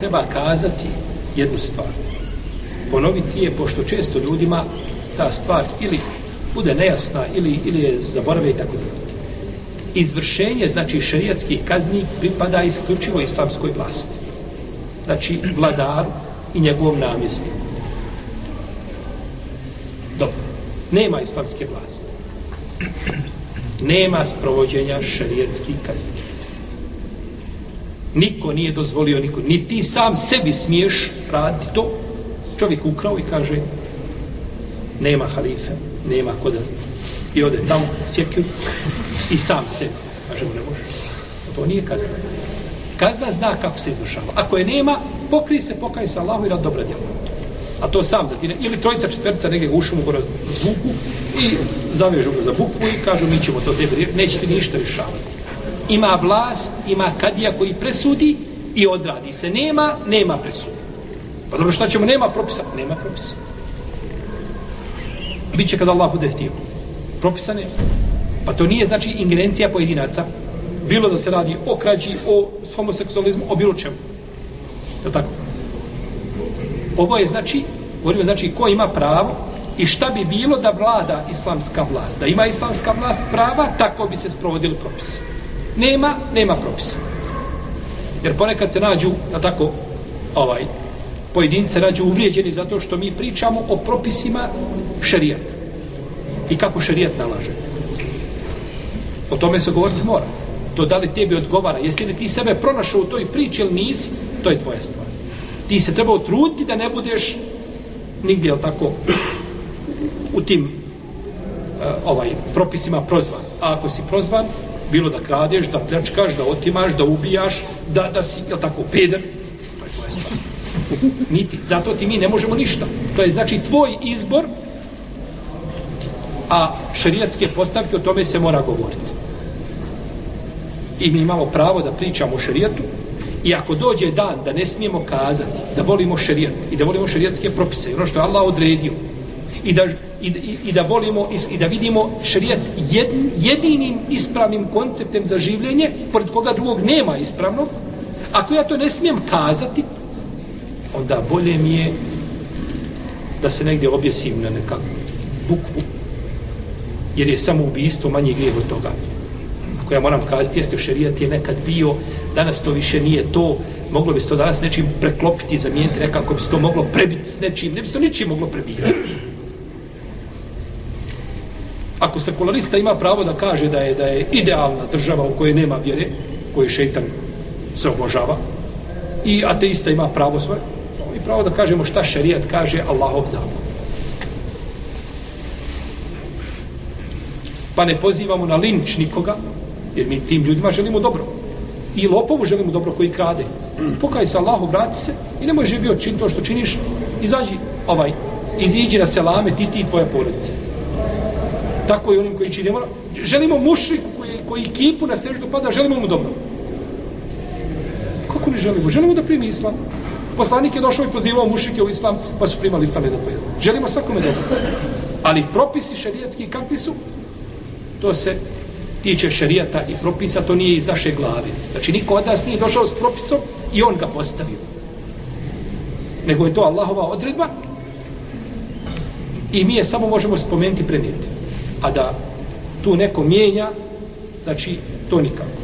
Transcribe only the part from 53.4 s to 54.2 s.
ćemo to tebi,